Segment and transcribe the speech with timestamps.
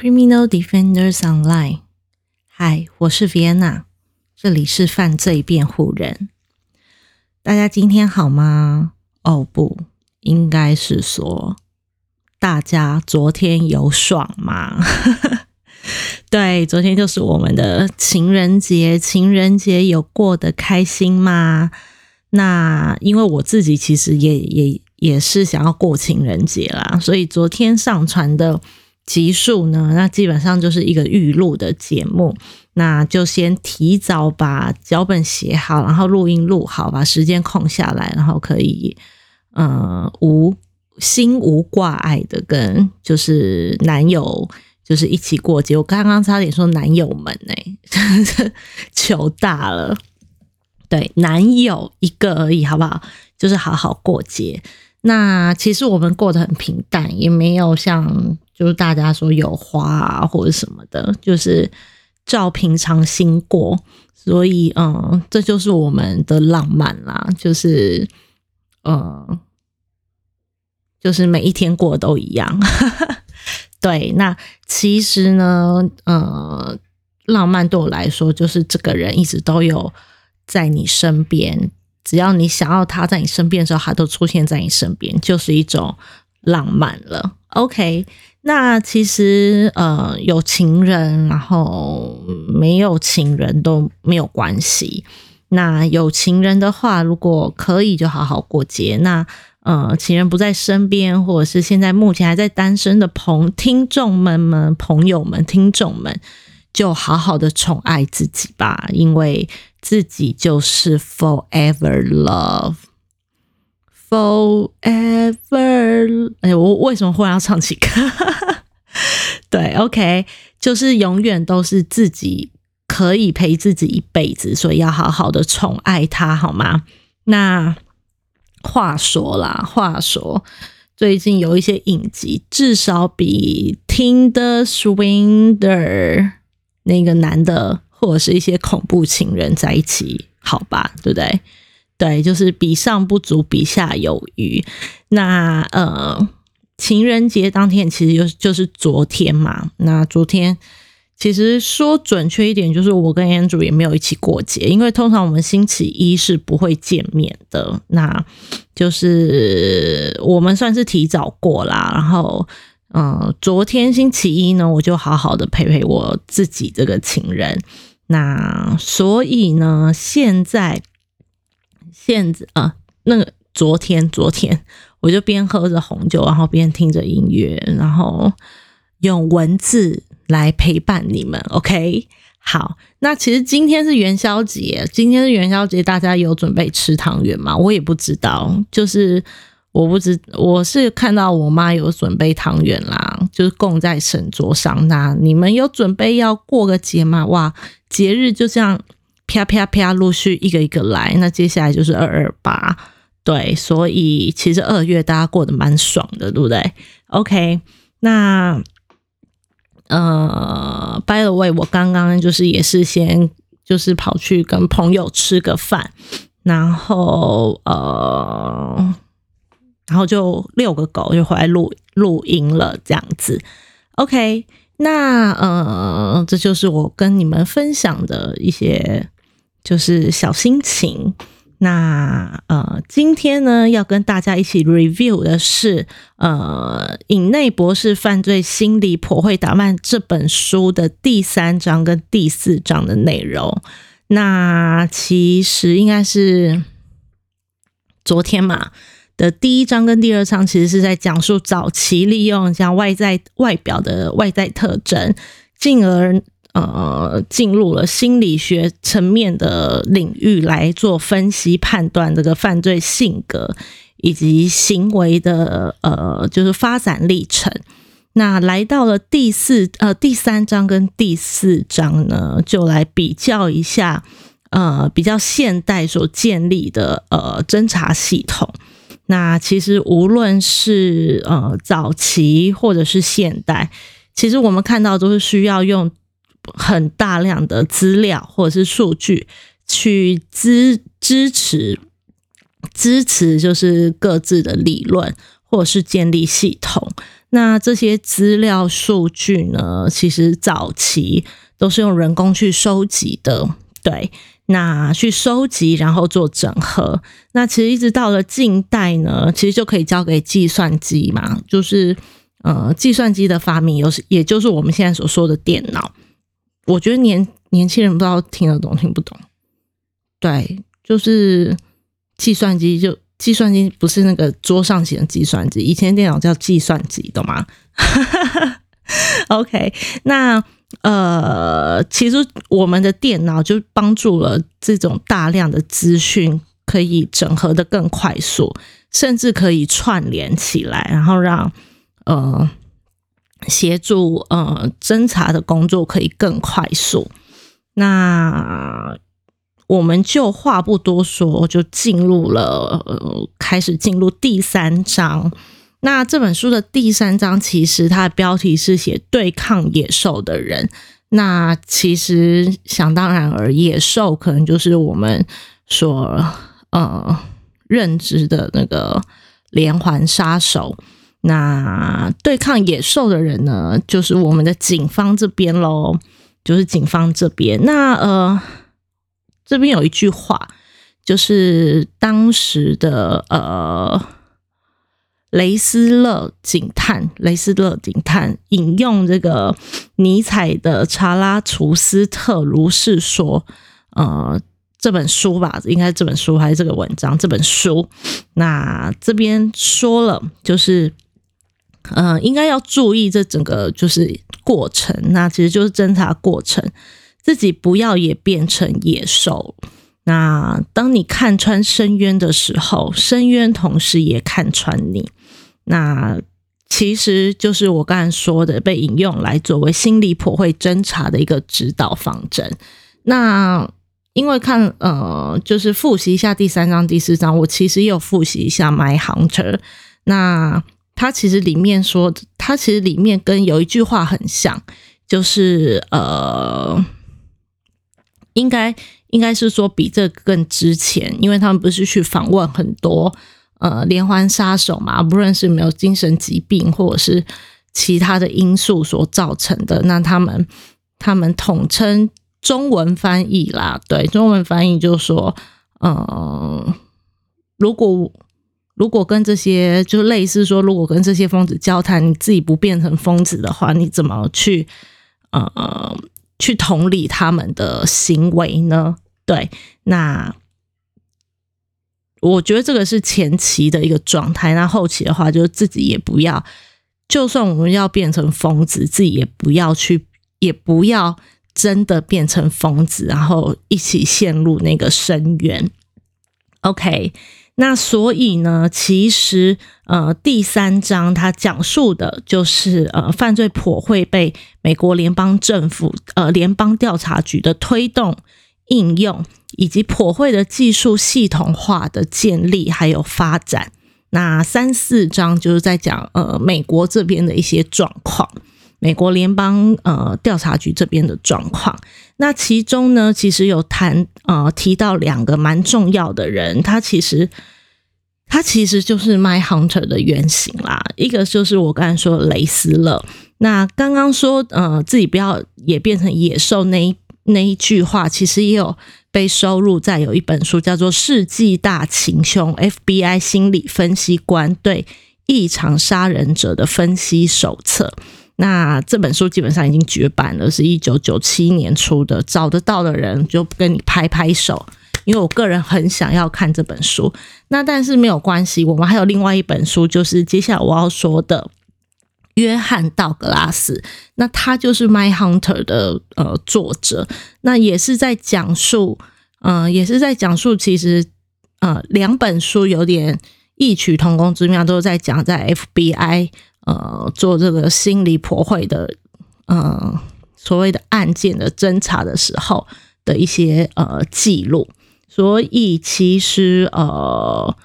[0.00, 1.80] Criminal Defenders Online，
[2.46, 3.82] 嗨，我是 Vienna，
[4.34, 6.30] 这里是犯罪辩护人。
[7.42, 8.92] 大家今天好吗？
[9.24, 9.76] 哦，不
[10.20, 11.54] 应该是说
[12.38, 14.82] 大家昨天有爽吗？
[16.30, 21.70] 对，昨天就是我们的情人节，情人节有过得开心吗？
[22.30, 28.62] 那因为我自己其实也也也是想要过情人节啦，所以昨天上传的。
[29.10, 29.90] 集数呢？
[29.92, 32.32] 那基本上就是一个预录的节目，
[32.74, 38.96] 那就先提早把脚本写好，然后录音录好，把时间空下来，然后可以
[39.52, 40.54] 呃无
[40.98, 44.48] 心无挂碍的跟就是男友
[44.84, 45.76] 就是一起过节。
[45.76, 48.52] 我刚刚差点说男友们呢，
[48.94, 49.96] 求大了。
[50.88, 53.02] 对，男友一个而已，好不好？
[53.36, 54.62] 就是好好过节。
[55.02, 58.38] 那其实我们过得很平淡，也没有像。
[58.60, 61.70] 就是大家说有花啊或者什么的，就是
[62.26, 63.82] 照平常心过，
[64.14, 67.26] 所以嗯，这就是我们的浪漫啦。
[67.38, 68.06] 就是
[68.84, 69.38] 嗯，
[71.00, 72.60] 就是每一天过都一样。
[73.80, 76.78] 对，那其实呢，呃，
[77.24, 79.90] 浪漫对我来说，就是这个人一直都有
[80.46, 81.70] 在你身边，
[82.04, 85.96] 只要你想要他在你身边的时候，他都出现在你身边，就是一种
[86.42, 87.36] 浪漫了。
[87.54, 88.04] OK。
[88.42, 95.04] 那其实呃，有情人，然后没有情人都没有关系。
[95.50, 98.96] 那有情人的话，如果可以，就好好过节。
[99.02, 99.26] 那
[99.62, 106.18] 呃，情人不在身边，或者是现在目前还在单身的朋听众们们、朋友们、听众们，
[106.72, 109.46] 就好好的宠爱自己吧，因为
[109.82, 112.76] 自己就是 forever love。
[114.10, 115.32] Forever，
[116.40, 117.88] 哎，我为什么忽然要唱起歌？
[119.48, 120.26] 对，OK，
[120.58, 122.50] 就是永远都是自己
[122.88, 126.82] 可以陪自己一辈子，所以要好好的宠爱他，好吗？
[127.24, 127.76] 那
[128.62, 130.44] 话说啦，话说
[130.96, 136.32] 最近有一些影集，至少比听的 Swinder
[136.82, 141.40] 那个男的，或者是一些恐怖情人在一起，好吧，对不对？
[142.00, 144.64] 对，就是比上不足，比下有余。
[145.10, 146.28] 那呃，
[146.78, 149.70] 情人节当天其实就就是昨天嘛。
[149.76, 150.56] 那昨天
[151.18, 157.82] 其实说准确一点，就是我跟 Andrew 也没有一起过节，因为通常我们星期一是不会见面的。
[157.88, 158.24] 那
[158.74, 161.90] 就是我们算是提早过啦。
[161.92, 162.48] 然后，
[162.94, 167.60] 嗯，昨天星期一呢，我就好好的陪陪我自己这个情人。
[168.06, 170.80] 那所以呢，现在。
[172.02, 174.64] 现在啊，那个昨天，昨天
[175.00, 178.32] 我就边喝着红酒，然后边听着音乐，然后
[179.00, 181.38] 用文字来陪伴你们。
[181.50, 187.54] OK，好，那其实今天是元宵节，今天是元宵节，大家有准备吃汤圆吗？
[187.54, 189.22] 我也不知道，就是
[189.72, 194.88] 我不知，我是看到我妈有准备汤圆啦，就是供在神桌上。
[194.88, 197.26] 那你们有准备要过个节吗？
[197.26, 197.52] 哇，
[197.90, 198.80] 节日就这样。
[199.30, 201.14] 啪啪啪，陆续一个一个来。
[201.18, 202.76] 那接下来就是二二八，
[203.22, 206.72] 对，所以其实二月大家过得蛮爽的，对不对
[207.06, 207.60] ？OK，
[208.00, 208.60] 那
[209.86, 213.30] 呃，By the way，我刚刚就是也是先
[213.64, 215.92] 就是跑去跟朋友吃个饭，
[216.42, 218.94] 然后呃，
[219.86, 223.40] 然后就遛个狗，就回来录录音了，这样子。
[223.94, 224.44] OK，
[224.78, 229.08] 那呃，这就是我跟你们分享的一些。
[229.62, 231.14] 就是小心情。
[231.62, 243.60] 那呃，今天呢要跟大家一起 review 的是呃《隐内博士犯罪心理破会打曼》这本书的第三章跟第四章的内容。
[244.06, 246.62] 那其实应该是
[248.06, 248.70] 昨天嘛
[249.18, 255.14] 的第一章跟第二章，其实是在讲述早期利用像外在外表的外在特征，
[255.58, 256.22] 进而。
[256.52, 263.54] 呃，进入了心理学层面的领域来做分析判断，这个犯罪性格
[263.98, 267.52] 以及行为的呃，就是发展历程。
[268.14, 274.02] 那来到了第四呃第三章跟第四章呢，就来比较一下
[274.50, 278.52] 呃比较现代所建立的呃侦查系统。
[279.06, 283.70] 那其实无论是呃早期或者是现代，
[284.14, 285.88] 其实我们看到都是需要用。
[286.54, 289.26] 很大量的资料或者是数据
[289.66, 291.78] 去支支持
[292.74, 296.90] 支持，就是各自的理论或者是建立系统。
[297.30, 301.24] 那这些资料数据呢，其实早期
[301.56, 303.48] 都是用人工去收集的，
[303.82, 304.10] 对，
[304.46, 307.02] 那去收集然后做整合。
[307.32, 311.96] 那其实一直到了近代呢，其实就可以交给计算机嘛，就是
[312.42, 315.92] 呃，计算机的发明，有也就是我们现在所说的电脑。
[316.70, 319.18] 我觉得年年轻人不知道听得懂听不懂，
[320.18, 321.56] 对，就是
[322.16, 322.96] 计算机就。
[323.20, 327.46] 计算机不是那个桌上型的计算机，以前电脑叫计算机，懂吗？
[329.28, 329.74] OK，
[330.04, 330.42] 那
[330.80, 332.16] 呃，其实
[332.48, 338.50] 我们的电脑就帮助了这种大量的资讯可以整合的更快速，
[338.90, 341.52] 甚至可以串联起来，然后让
[342.06, 342.50] 呃
[343.48, 347.10] 协助呃侦查的工作可以更快速。
[347.74, 348.98] 那
[349.66, 355.32] 我们就话不多说，就进入了，呃，开始进入第三章。
[355.82, 360.68] 那这本书的第三章，其实它的标题是写“对抗野兽的人”。
[361.10, 365.26] 那其实想当然而野兽可能就是我们
[365.66, 366.24] 所
[366.70, 367.18] 呃
[367.66, 369.00] 认知的那个
[369.50, 370.76] 连环杀手。
[371.22, 375.98] 那对抗野兽的人呢，就是我们的警方这边喽，
[376.44, 377.64] 就是警方这边。
[377.64, 378.40] 那呃。
[379.42, 380.46] 这边有一句话，
[381.04, 384.00] 就是当时的呃
[385.30, 389.56] 雷斯勒警探，雷斯勒警探引用这个
[389.96, 393.44] 尼采的《查拉图斯特如是说》
[394.00, 394.40] 呃
[394.78, 397.88] 这本书吧，应该这本书还是这个文章这本书。
[398.34, 400.92] 那这边说了，就是
[401.94, 406.64] 呃应该要注意这整个就是过程，那其实就是侦查过程。
[407.22, 409.54] 自己不要也变成野兽。
[410.04, 415.10] 那当你看穿深渊的时候，深渊同时也看穿你。
[415.64, 416.18] 那
[416.68, 422.50] 其实就是我刚才说的，被引用来作为心理破会侦查的一个指导方针。
[423.02, 423.70] 那
[424.14, 429.56] 因为看呃，就是复习一下第三章、第四章，我其实也有复习一下《My Hunter》。
[430.04, 430.64] 那
[431.00, 434.62] 它其实里面说，它其实里面跟有一句话很像，
[435.08, 436.84] 就是呃。
[438.34, 438.74] 应该
[439.08, 443.12] 应该是说比这更值钱，因为他们不是去访问很多
[443.58, 447.24] 呃连环杀手嘛，不论是没有精神疾病或者是
[447.72, 450.46] 其他的因素所造成的，那他们
[450.96, 452.08] 他们统称
[452.40, 455.34] 中文翻译啦，对，中文翻译就是说，
[455.80, 456.74] 呃，
[457.58, 458.12] 如果
[458.80, 464.66] 如果跟这些就类似说，如果跟这些疯子交谈，你自己不变成疯子的话，你怎么去
[465.32, 465.96] 呃？
[466.38, 468.96] 去同理他们的行为呢？
[469.26, 469.50] 对，
[469.84, 470.34] 那
[472.22, 474.54] 我觉得这个是前期的一个状态。
[474.54, 476.42] 那后期的话，就是自己也不要，
[477.06, 480.06] 就算我们要变成疯子，自己也不要去，
[480.38, 481.14] 也不要
[481.52, 485.70] 真的变成疯子，然后一起陷入那个深渊。
[486.62, 487.12] OK。
[487.60, 498.16] 那所以呢，其实呃，第三章它讲述的就是呃，犯罪破会被美国联邦政府呃联邦调查局的推动
[498.68, 499.22] 应用，
[499.58, 503.72] 以及破会的技术系统化的建立还有发展。
[504.08, 508.26] 那三四章就是在讲呃美国这边的一些状况。
[508.80, 511.78] 美国联邦呃调查局这边的状况，
[512.16, 517.28] 那其中呢，其实有谈呃提到两个蛮重要的人，他其实
[518.26, 520.82] 他其实就是 My Hunter 的原型啦。
[520.96, 523.04] 一个就是我刚才说的雷斯勒，
[523.38, 528.76] 那刚刚说呃自己不要也变成野兽那一那一句话，其实也有
[529.10, 532.54] 被收录在有一本书叫做《世纪大情凶》
[532.86, 534.86] FBI 心理分析官对
[535.26, 537.92] 异常杀人者的分析手册。
[538.40, 544.64] 那这本书基本上已经绝版了，是一九九七年出的，找得到的人就跟你拍拍手，
[545.04, 547.12] 因为我个人很想要看这本书。
[547.48, 551.50] 那但是没有关系，我们还有另外一本书，就是接下来我要说的
[552.36, 557.06] 约翰道格拉斯，那他就是《My Hunter》的呃作者，
[557.42, 558.96] 那也是在讲述，
[559.42, 561.04] 嗯，也是在讲述，其实
[561.58, 563.20] 呃两本书有点
[563.56, 566.30] 异曲同工之妙，都是在讲在 FBI。
[566.66, 568.94] 呃，做这个心理破坏的，
[569.46, 570.00] 呃，
[570.36, 572.66] 所谓的案件的侦查的时候
[573.04, 574.68] 的一些呃记录，
[575.08, 577.56] 所以其实呃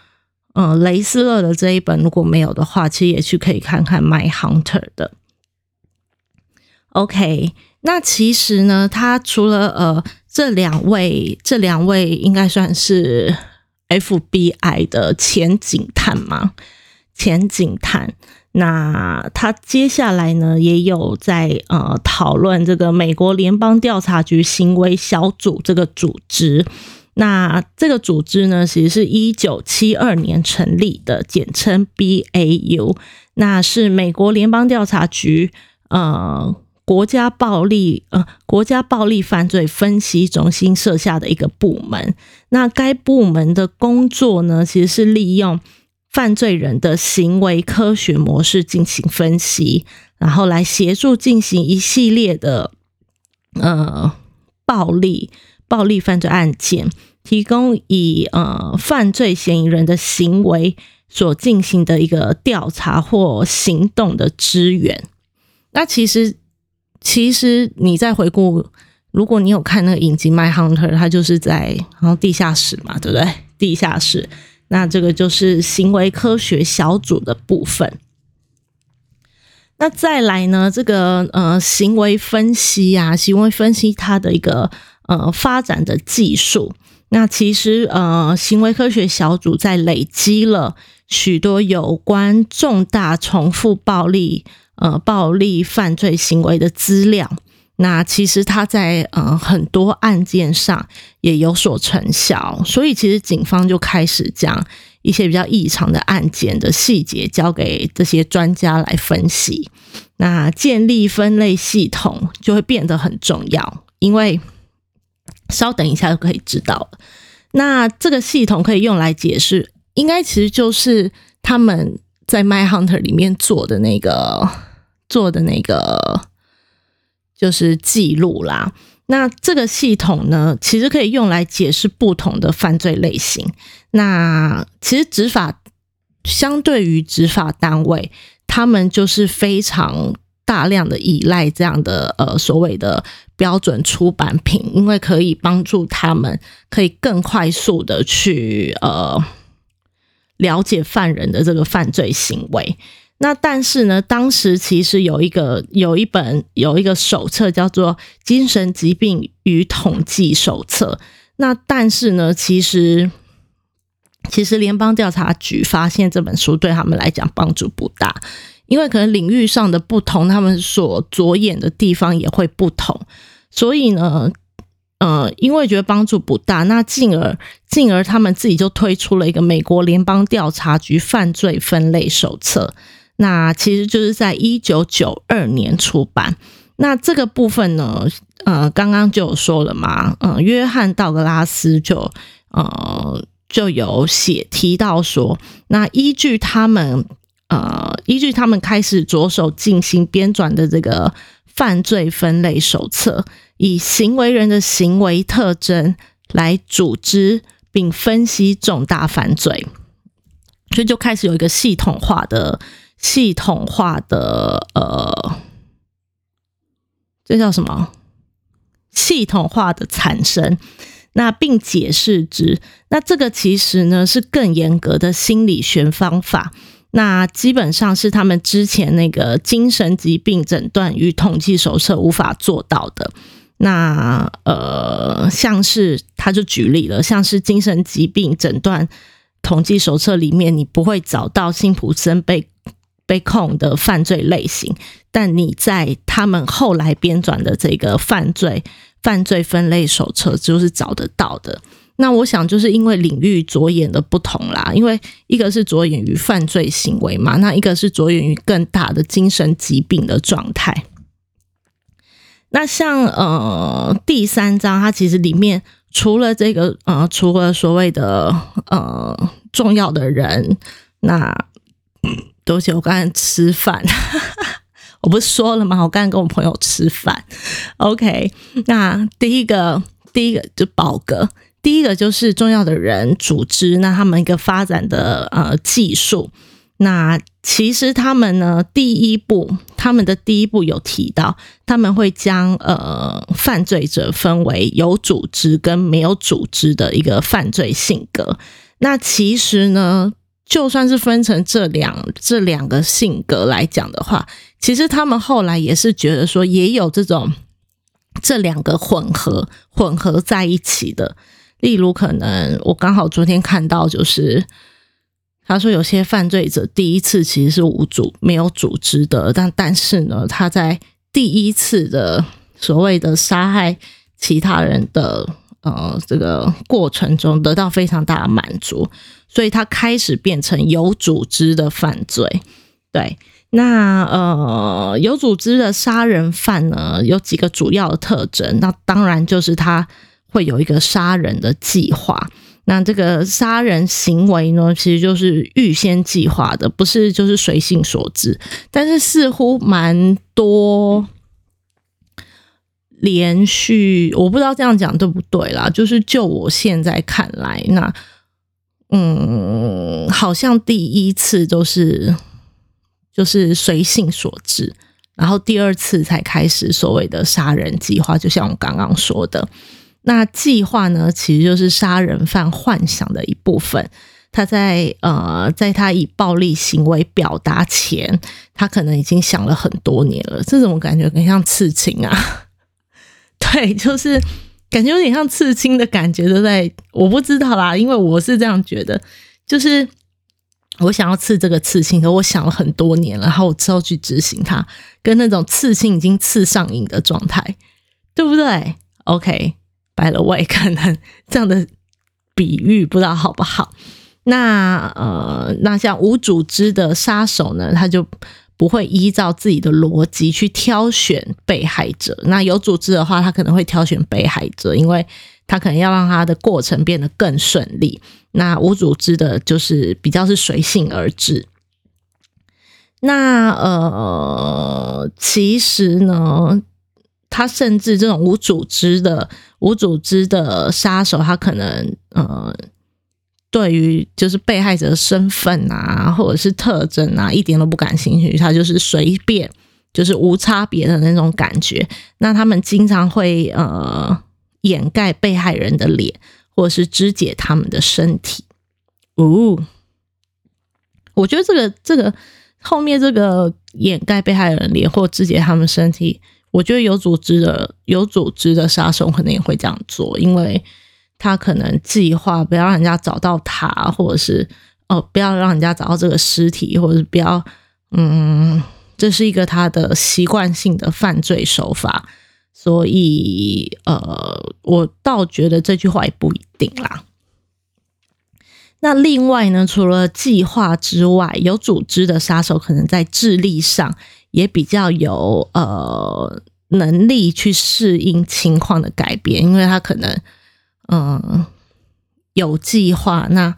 [0.54, 4.64] 呃，雷斯勒的这一本如果没有的话，其实也去可以看看《My Hunter》
[4.96, 5.12] 的。
[6.90, 13.36] OK，那其实呢，他除了呃这两位，这两位应该算是
[13.90, 16.54] FBI 的前警探嘛。
[17.16, 18.14] 前警探。
[18.52, 26.66] 那他接下来呢，也有在呃讨论这个美国联邦调查局行为小组这个组织。
[27.16, 32.96] 那这个组织呢，其实是一九七二年成立的，简称 BAU。
[33.34, 35.52] 那是美国联邦调查局
[35.90, 36.56] 呃
[36.86, 42.16] 国家暴力呃国家暴力犯罪分析中心设下的一个部门。
[42.50, 45.60] 那该部门的工作呢，其实是利用。
[46.16, 49.86] 犯罪人的行为科学模式进行分析，
[50.18, 52.72] 然后来协助进行一系列的
[53.60, 54.14] 呃
[54.66, 55.30] 暴力
[55.68, 56.90] 暴力犯罪案件，
[57.22, 60.78] 提供以呃犯罪嫌疑人的行为
[61.10, 65.04] 所进行的一个调查或行动的支援。
[65.72, 66.38] 那其实
[67.02, 68.66] 其实你在回顾，
[69.12, 73.30] 如果你有看那个影集《My Hunter》，它就是在然后地下室嘛，对不对？
[73.58, 74.30] 地下室。
[74.68, 78.00] 那这个就是行为科学小组的部分。
[79.78, 80.72] 那再来呢？
[80.72, 84.72] 这个呃，行为分析啊，行为分析它的一个
[85.08, 86.74] 呃发展的技术。
[87.10, 90.76] 那其实呃，行为科学小组在累积了
[91.08, 94.46] 许多有关重大重复暴力
[94.78, 97.30] 呃暴力犯罪行为的资料。
[97.78, 100.88] 那其实他在呃很多案件上
[101.20, 104.66] 也有所成效，所以其实警方就开始将
[105.02, 109.70] 一些比较异常的案件的细节交给这些专家来分析。
[110.18, 114.40] 那建立分类系统就会变得很重要，因为
[115.50, 116.98] 稍等一下就可以知道了。
[117.52, 124.50] 那这个系统可以用来解释，应该其实就是他们在《My Hunter》里面做的那个
[125.10, 126.30] 做的那个。
[127.38, 128.74] 就是记录啦，
[129.08, 133.46] 那这个系统呢，其实可以用来解释不同的犯罪类型。
[133.92, 135.62] 那其实执法
[136.24, 138.12] 相对于执法单位，
[138.48, 140.14] 他们就是非常
[140.46, 143.04] 大量的依赖这样的呃所谓的
[143.36, 146.40] 标准出版品，因为可以帮助他们
[146.70, 149.22] 可以更快速的去呃
[150.38, 152.78] 了解犯人的这个犯罪行为。
[153.18, 161.00] 那但是呢，当时其实有一个有一本有一个手册叫做《精神疾病与统计手册》。
[161.38, 163.10] 那但是呢，其实
[164.30, 168.22] 其实联邦调查局发现这本书对他们来讲帮助不大，
[168.68, 173.00] 因为可能领域上的不同，他们所着眼的地方也会不同。
[173.50, 174.30] 所以呢，
[175.00, 177.38] 呃，因为觉得帮助不大，那进而
[177.70, 182.74] 进而他们自己就推出了一个美国联邦调查局犯罪分类手册。
[183.18, 186.36] 那其实就是在一九九二年出版。
[186.78, 188.06] 那这个部分呢，
[188.44, 192.12] 呃，刚刚就有说了嘛，呃，约翰道格拉斯就
[192.50, 197.06] 呃就有写提到说，那依据他们
[197.48, 201.14] 呃依据他们开始着手进行编纂的这个
[201.46, 203.24] 犯罪分类手册，
[203.56, 205.96] 以行为人的行为特征
[206.34, 207.42] 来组织
[207.72, 209.66] 并分析重大犯罪，
[210.76, 212.60] 所以就开始有一个系统化的。
[213.06, 215.38] 系统化的呃，
[217.24, 217.92] 这叫什么？
[218.92, 220.58] 系统化的产生，
[221.14, 222.60] 那并解释之。
[222.90, 226.52] 那这个其实呢是更严格的心理学方法。
[226.92, 233.12] 那基本上是他们之前那个精神疾病诊断与统计手册无法做到的。
[233.58, 238.90] 那呃，像是他就举例了，像是精神疾病诊断
[239.44, 242.50] 统计手册里面，你不会找到辛普森被。
[243.08, 244.76] 被控的犯罪类型，
[245.12, 248.64] 但你在他们后来编纂的这个犯罪
[249.04, 251.62] 犯罪分类手册就是找得到的。
[251.98, 260.86] 那我想就是因为领域着眼的不同啦，因为一个是着眼于犯罪行为嘛，那一个是着眼于更大的精神疾病的状态。
[262.50, 268.36] 那像呃第三章，它其实里面除了这个呃除了所谓的
[268.66, 270.58] 呃重要的人，
[271.02, 271.46] 那。
[272.46, 273.84] 多谢我刚才吃饭，
[275.02, 275.82] 我不是说了吗？
[275.82, 277.26] 我刚才跟我朋友吃饭。
[277.78, 278.32] OK，
[278.68, 279.82] 那第一个，
[280.14, 281.28] 第一个就宝哥，
[281.64, 286.30] 第一个就是重要的人组织，那他们一个发展的呃技术。
[286.78, 298.38] 那其实他们呢，第一步，他们的第一步有提到，他们会将呃犯罪者分为有组织跟没有组织的一个犯罪性格。
[298.78, 300.14] 那其实呢？
[300.46, 304.28] 就算是分成这两这两个性格来讲的话，
[304.60, 307.34] 其实他们后来也是觉得说，也有这种
[308.22, 311.18] 这两个混合混合在一起的。
[311.60, 314.46] 例如，可能我刚好昨天看到，就是
[315.48, 320.80] 他说有些犯罪者第一次其实是无组没有组织的，但但是呢，他在
[321.12, 322.24] 第一次的
[322.56, 323.76] 所谓的杀害
[324.18, 325.28] 其他人的
[325.66, 328.90] 呃这个过程中得到非常大的满足，
[329.28, 332.42] 所以他开始变成有组织的犯罪。
[332.92, 333.18] 对，
[333.50, 339.86] 那呃有组织的杀人犯呢，有几个主要的特征，那当然就是他
[340.32, 342.30] 会有一个杀人的计划。
[342.68, 348.40] 那这个杀人行为呢，其实就是预先计划的，不是就是随性所致。
[348.72, 351.08] 但是似乎蛮多
[352.98, 355.70] 连续，我不知道这样讲对不对啦。
[355.70, 357.94] 就是就我现在看来，那
[358.90, 362.16] 嗯，好像第一次都是
[363.14, 364.74] 就是随性所致，
[365.16, 369.48] 然后第二次才开始所谓的杀人计划，就像我刚刚说的。
[370.04, 373.90] 那计划呢，其实就是杀人犯幻想的一部分。
[374.32, 378.20] 他在呃，在他以暴力行为表达前，
[378.54, 380.44] 他可能已经想了很多年了。
[380.44, 382.45] 这种感觉很像刺青啊，
[383.40, 384.22] 对，就是
[384.70, 389.02] 感觉有点像刺青的感觉，都在我不知道啦，因为我是这样觉得，
[389.46, 389.88] 就是
[390.80, 394.66] 我想要刺这个刺青，可我想了很多年，然后我之后去执行它，
[395.02, 397.56] 跟那种刺青已经刺上瘾的状态，
[398.14, 398.76] 对不对
[399.06, 399.56] ？OK。
[399.98, 400.98] 白了我也可能
[401.30, 401.66] 这样的
[402.36, 403.72] 比喻不知道好不好？
[404.26, 408.06] 那呃，那像无组织的杀手呢，他就
[408.58, 412.18] 不会依照自己的逻辑去挑选被害者。
[412.24, 415.06] 那有组织的话，他可能会挑选被害者，因为
[415.48, 418.02] 他可能要让他的过程变得更顺利。
[418.32, 421.48] 那无组织的，就是比较是随性而至。
[423.02, 426.62] 那呃，其实呢。
[427.28, 432.56] 他甚至这种无组织的、无组织的杀手，他可能呃，
[433.56, 438.38] 对于就是被害者的身份啊，或者是特征啊，一点都不感兴趣。
[438.38, 439.50] 他就是随便，
[439.94, 441.88] 就是无差别的那种感觉。
[442.18, 444.22] 那他们经常会呃
[444.64, 446.14] 掩盖被害人的脸，
[446.54, 448.44] 或者是肢解他们的身体。
[449.16, 449.58] 哦，
[451.14, 452.14] 我觉得这个这个
[452.62, 456.20] 后面这个掩盖被害人脸或肢解他们身体。
[456.52, 460.62] 我觉得有组织的、有组织的杀手可能也会这样做，因为
[461.18, 464.48] 他可能计划不要让人家找到他，或者是
[464.88, 467.44] 哦，不要让人家找到这个尸体，或者是不要，
[467.92, 468.62] 嗯，
[468.98, 472.08] 这是一个他的习惯性的犯罪手法，
[472.54, 477.04] 所以呃，我倒觉得这句话也不一定啦。
[478.82, 483.96] 那另外呢，除了计划之外，有组织的杀手可能在智力上。
[484.32, 490.14] 也比较有呃能力去适应情况的改变，因为他可能
[490.88, 491.46] 嗯
[492.34, 493.56] 有计划，那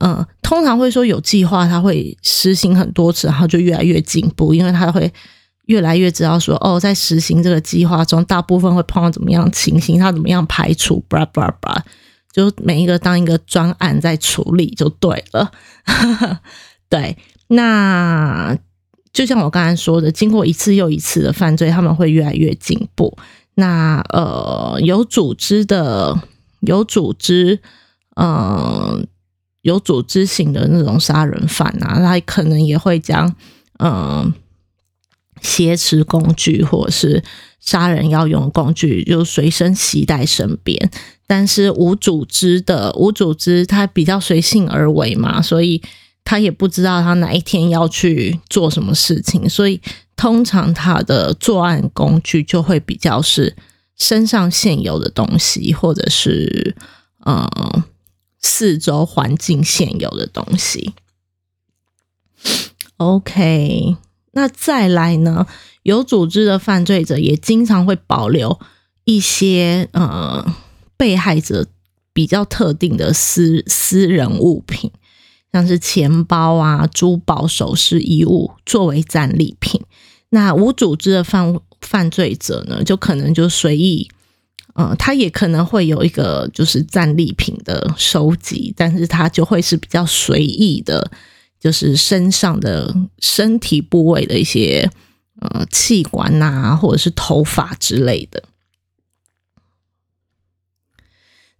[0.00, 5.12] 嗯通常会说有计划，他会实行很多次，然后就越来越进步，因为他会
[5.66, 11.84] 越来越知道说哦，在实行这个计划中，大部分会碰到怎么样情形，他怎么样排除，叭叭叭，
[12.32, 15.52] 就每一个当一个专案在处理就对了，
[16.88, 17.16] 对，
[17.48, 18.56] 那。
[19.12, 23.16] 就像我刚才说的，经过一次又一次的犯罪，他们会越来越进步。
[23.54, 26.18] 那呃，有组织的、
[26.66, 27.60] 有组织、
[28.16, 29.06] 嗯，
[29.62, 33.34] 有组织型的那种杀人犯啊，他可能也会将
[33.78, 34.32] 嗯
[35.40, 37.22] 挟持工具或者是
[37.60, 40.90] 杀人要用工具就随身携带身边。
[41.26, 45.82] 但是无组织的、无组织，他比较随性而为嘛，所以。
[46.26, 49.78] 他也不知道他哪一天要去做什么事情，所以
[50.16, 53.54] 通常他的作案工具就会比较是
[53.96, 56.76] 身上现有的东西，或者是
[57.20, 57.84] 呃
[58.40, 60.94] 四周环境现有的东西。
[62.96, 63.96] OK，
[64.32, 65.46] 那再来呢？
[65.82, 68.58] 有组织的犯罪者也经常会保留
[69.04, 70.44] 一些呃
[70.96, 71.66] 被害者
[72.12, 74.90] 比较特定的私私人物品。
[75.52, 79.80] 像是钱包啊、珠宝、首饰、衣物作为战利品。
[80.30, 84.10] 那无组织的犯犯罪者呢，就可能就随意，
[84.74, 91.10] 呃，他也可能会有一个就是战利品的收集，但是他就会是比较随意的，
[91.60, 94.90] 就是身上的身体部位的一些
[95.40, 98.42] 呃器官呐，或者是头发之类的。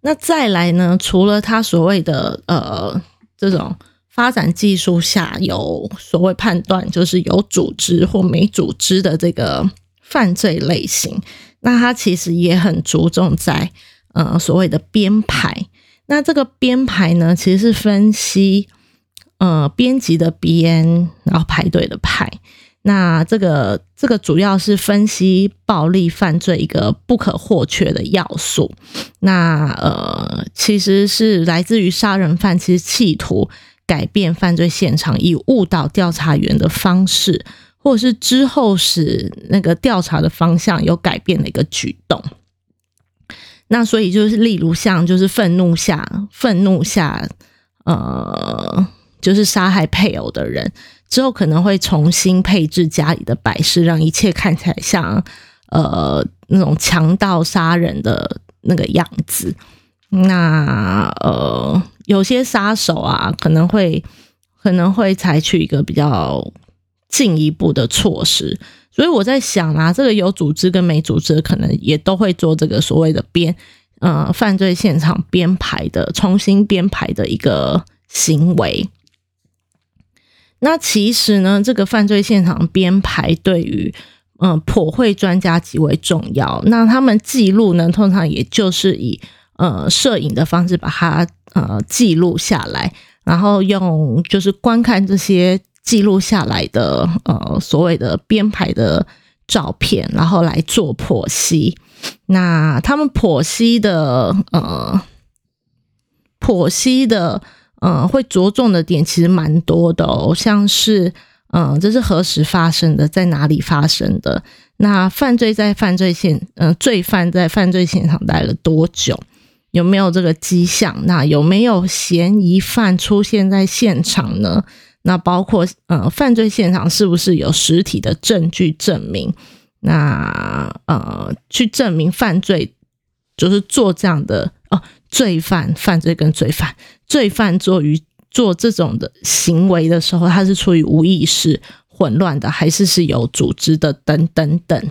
[0.01, 3.01] 那再来呢，除了他所谓的呃。
[3.37, 3.75] 这种
[4.07, 9.69] 发展技术下有所谓判断，就是有组织或没组织的这个
[10.07, 11.19] 犯罪类型，
[11.61, 13.71] 那它其实也很注重在
[14.13, 15.65] 呃所谓的编排。
[16.05, 18.67] 那这个编排呢，其实是分析
[19.39, 22.31] 呃编辑的编，然后排队的排。
[22.83, 28.71] 那这个这个主要是分析暴力犯罪一个不可或缺的要素。
[29.21, 33.49] 那呃，其实是来自于杀人犯其实企图
[33.87, 37.43] 改变犯罪现场，以误导调查员的方式，
[37.85, 42.19] 或者是之后使那个调查的方向有改变的一个举动。
[43.67, 47.29] 那所以就是例如像就是愤怒下愤怒下
[47.83, 48.87] 呃，
[49.21, 50.73] 就是杀害配偶的人。
[51.07, 55.23] 之后可能会重新配置家里的摆饰，让一切看起来像
[55.69, 59.55] 呃那种强盗杀人的那个样子。
[60.09, 64.03] 那呃有些杀手啊，可能会
[64.63, 66.51] 可能会采取一个比较
[67.15, 68.59] 进一步的措施。
[68.91, 73.55] 所以我在想啊，这个有组织跟没组织，可能也都会做这个所谓的编
[73.99, 78.89] 呃犯罪现场编排的重新编排的一个行为。
[80.59, 83.93] 那其实呢，这个犯罪现场编排对于
[84.39, 86.61] 嗯破绘专家极为重要。
[86.65, 89.19] 那他们记录呢，通常也就是以
[89.57, 92.91] 呃摄影的方式把它呃记录下来，
[93.25, 99.07] 然后用就是观看这些记录下来的呃所谓的编排的
[99.47, 101.77] 照片，然后来做剖析。
[102.25, 105.01] 那他们剖析的呃
[106.41, 107.41] 剖析的。
[107.81, 111.13] 嗯，会着重的点其实蛮多的哦，像是
[111.51, 114.41] 嗯，这是何时发生的，在哪里发生的？
[114.77, 119.19] 那犯罪在犯罪现，嗯，罪犯在犯罪现场待了多久？
[119.69, 121.03] 有没有这个迹象？
[121.05, 124.63] 那有没有嫌疑犯出现在现场呢？
[125.07, 129.31] 那包括呃，犯罪现场是不是有实体的证据证明？
[129.81, 132.73] 那呃，去证明犯罪
[133.37, 134.81] 就是做这样的哦。
[135.07, 143.93] 罪犯犯罪跟罪犯，罪犯做于做这种的行为的时候，他是出于无意识、混乱的，还是是有组织的？
[143.93, 144.89] 等等等。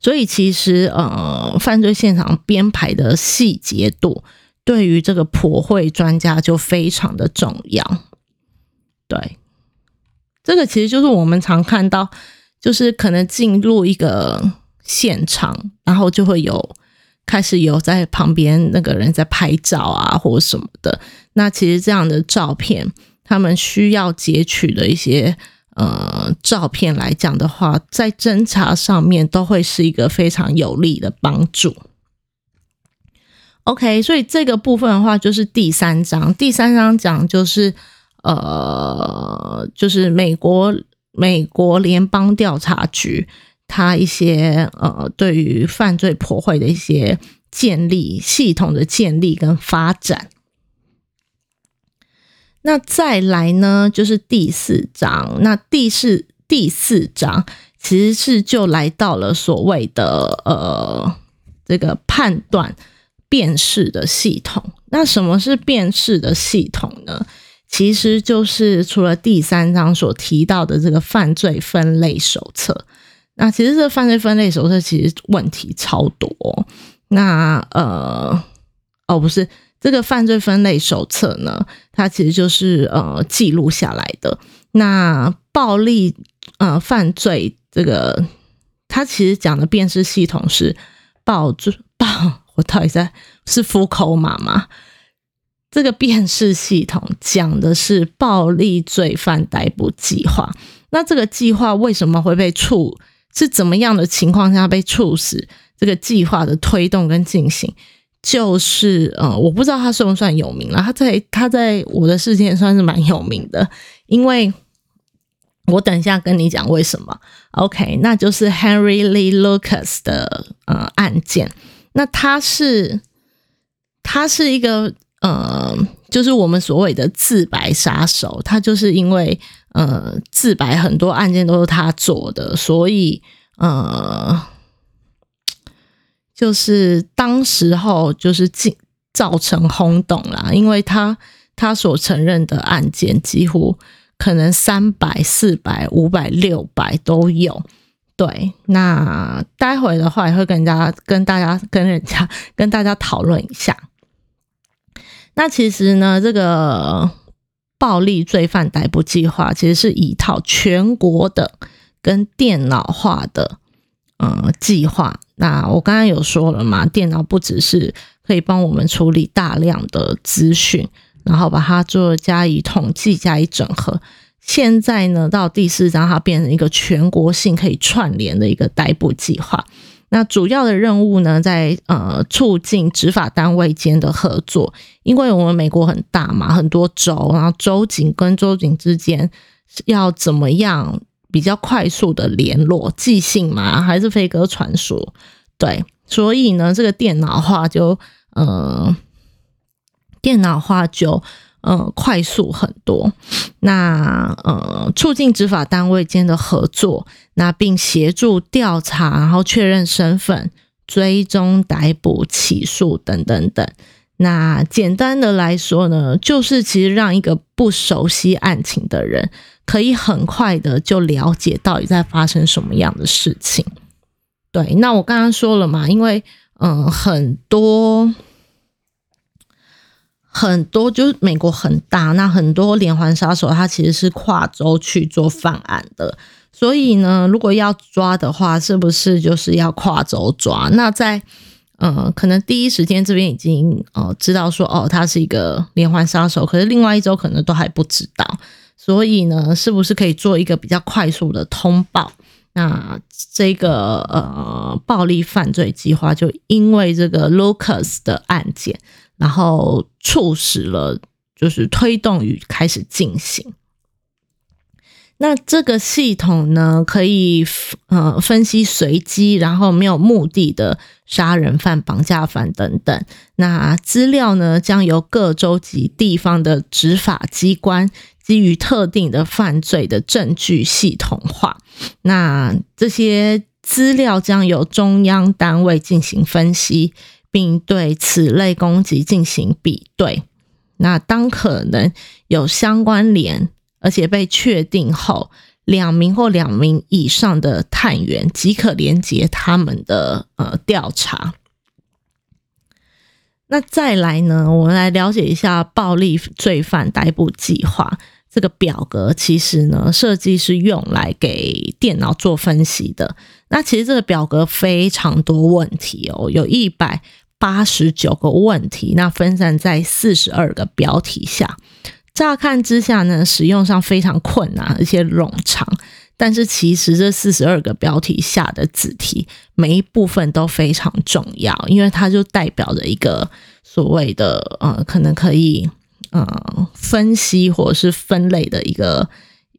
[0.00, 4.24] 所以其实呃，犯罪现场编排的细节度，
[4.64, 8.02] 对于这个破会专家就非常的重要。
[9.10, 9.36] 对，
[10.42, 12.08] 这个其实就是我们常看到，
[12.62, 16.76] 就是可能进入一个现场，然后就会有。
[17.26, 21.00] 开始有在旁边那个人在拍照啊，或什么的。
[21.34, 22.92] 那其实这样的照片，
[23.22, 25.36] 他们需要截取的一些
[25.76, 31.76] 呃照片来讲的话，在侦查上面都会是一个非常有利的帮助。
[33.62, 36.34] OK，所以这个部分的话，就是第三章。
[36.34, 37.72] 第三章讲就是
[38.22, 40.74] 呃，就是美国
[41.12, 43.28] 美国联邦调查局。
[43.72, 47.20] 他一些呃，对于犯罪破坏的一些
[47.52, 50.28] 建立系统的建立跟发展。
[52.62, 55.38] 那再来呢，就是第四章。
[55.40, 57.46] 那第四第四章
[57.78, 61.14] 其实是就来到了所谓的呃
[61.64, 62.74] 这个判断
[63.28, 64.72] 辨识的系统。
[64.86, 67.24] 那什么是辨识的系统呢？
[67.70, 72.84] 其实就是除了第三章所提到的这个犯罪分类手册。
[73.36, 76.66] 那其实这个犯罪分类手册其实问题超多。
[77.08, 78.42] 那呃
[79.06, 79.48] 哦不是
[79.80, 84.38] 这个犯罪分类手册呢，它其实就是呃记录下来的。
[84.72, 86.14] 那暴力
[86.58, 88.26] 呃犯罪这个，
[88.88, 90.76] 它其实讲的辨识系统是
[91.24, 92.06] 暴罪 暴，
[92.56, 93.12] 我到底在
[93.46, 94.66] 是夫口码吗？
[95.70, 100.52] 这个辨识系统讲的是暴力罪犯逮捕计划。
[100.90, 102.98] 那这个计划为什么会被处？
[103.32, 107.72] 是怎么样的情况下被促使这个计划的推动跟进行？
[108.20, 110.82] 就是呃，我不知道他算不算有名了。
[110.82, 113.70] 他在他在我的世界算是蛮有名的，
[114.06, 114.52] 因为
[115.66, 117.20] 我等一下跟你讲为什么。
[117.52, 121.52] OK，那就是 Henry Lee Lucas 的呃案件。
[121.92, 123.00] 那他是
[124.02, 125.76] 他是一个呃，
[126.10, 128.40] 就是我们所谓的自白杀手。
[128.44, 129.40] 他就是因为。
[129.72, 133.22] 呃，自白很多案件都是他做的，所以
[133.56, 134.42] 呃，
[136.34, 138.76] 就是当时候就是进
[139.12, 141.16] 造成轰动啦，因为他
[141.54, 143.78] 他所承认的案件几乎
[144.18, 147.62] 可能三百、四百、五百、六百都有。
[148.16, 153.76] 对，那待会的话也会跟人家、跟大家、跟人家、跟大家讨论一下。
[155.34, 157.10] 那其实呢，这个。
[157.80, 161.52] 暴力罪犯逮捕计划其实是一套全国的
[162.02, 163.56] 跟电脑化的
[164.18, 165.18] 呃计划。
[165.36, 170.86] 那我刚刚有说了嘛，电脑不只是可以帮我们处理大量的资讯，
[171.24, 174.02] 然后把它做加以统计、加以整合。
[174.42, 179.64] 现在呢，到第四章，它变成一个全国性可以串联的一个逮捕计划。
[180.10, 189.30] 那主要的任务呢，在呃促进执法单位间的合作，因为我们美国很大嘛，很多州，然后州警跟州警之间
[189.86, 191.00] 要怎么样
[191.32, 195.12] 比较快速的联络，寄信嘛， 还是飞鸽传书？
[195.56, 197.98] 对，所以呢，这个电脑化就
[198.34, 198.94] 呃，
[200.20, 201.22] 电脑化就。
[201.62, 203.12] 呃，快速很多。
[203.60, 210.50] 那呃，促进执法单位间的合作，那并协助调查，然后确认身份、
[210.86, 213.66] 追踪、逮捕、起诉等等等。
[214.16, 219.30] 那简单的来说呢，就是其实让一个不熟悉案情的人，
[219.64, 223.64] 可以很快的就了解到底在发生什么样的事情。
[224.52, 226.22] 对，那我刚刚说了嘛，因为
[226.58, 228.14] 嗯，很多。
[230.32, 236.16] 很多就是美国很大，那很多连环杀手他其实是跨州去做犯案的，
[236.52, 240.68] 所以呢，如果要抓的话，是不是就是要跨州抓？
[240.72, 241.20] 那在
[241.78, 248.38] 呃，可能第一时间这边已经呃知道说哦，他是一个连环杀手，可是另外一周可能都还不知道，
[248.76, 252.12] 所以呢，是不是可以做一个比较快速的通报？
[252.52, 253.00] 那
[253.32, 258.78] 这个呃暴力犯罪计划就因为这个 Lucas 的案件。
[259.20, 260.98] 然后促使了，
[261.36, 263.52] 就是推动与开始进行。
[265.18, 267.44] 那这个系统呢，可以
[267.88, 273.04] 呃分析随机，然后没有目的的杀人犯、绑架犯等等。
[273.36, 277.90] 那资料呢，将由各州及地方的执法机关
[278.24, 281.58] 基于特定的犯罪的证据系统化。
[282.00, 286.94] 那这些资料将由中央单位进行分析。
[287.30, 290.24] 并对此类攻击进行比对。
[290.78, 291.92] 那当可能
[292.28, 295.30] 有相关联，而且被确定后，
[295.66, 301.34] 两名或两名以上的探员即可连接他们的呃调查。
[303.48, 307.98] 那再来呢，我们来了解一下暴力罪犯逮捕计划
[308.30, 309.12] 这个表格。
[309.12, 313.16] 其实呢，设计是用来给电脑做分析的。
[313.48, 317.02] 那其实这个表格非常多问题哦，有一百。
[317.40, 321.56] 八十九个问题，那分散在四十二个标题下。
[322.12, 325.66] 乍看之下呢，使用上非常困难，而且冗长。
[326.18, 333.30] 但是其实这四十二个标题下的子题，每一部分都非常重要，因为它就代表着一个
[333.62, 335.70] 所谓的呃，可能可以
[336.10, 339.08] 呃分析或者是分类的一个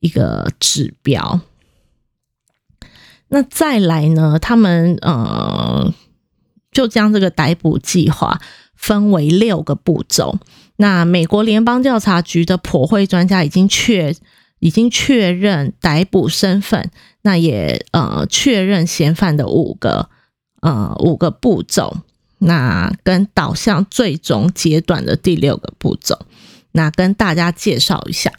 [0.01, 1.41] 一个指标。
[3.29, 5.91] 那再来呢，他们呃。
[6.71, 8.39] 就将这个逮捕计划
[8.75, 10.37] 分为六个步骤。
[10.77, 14.15] 那美国联邦调查局的破会专家已经确
[14.59, 16.89] 已经确认逮捕身份，
[17.21, 20.09] 那也呃确认嫌犯的五个
[20.61, 21.97] 呃五个步骤。
[22.39, 26.25] 那跟导向最终阶段的第六个步骤，
[26.71, 28.31] 那跟大家介绍一下。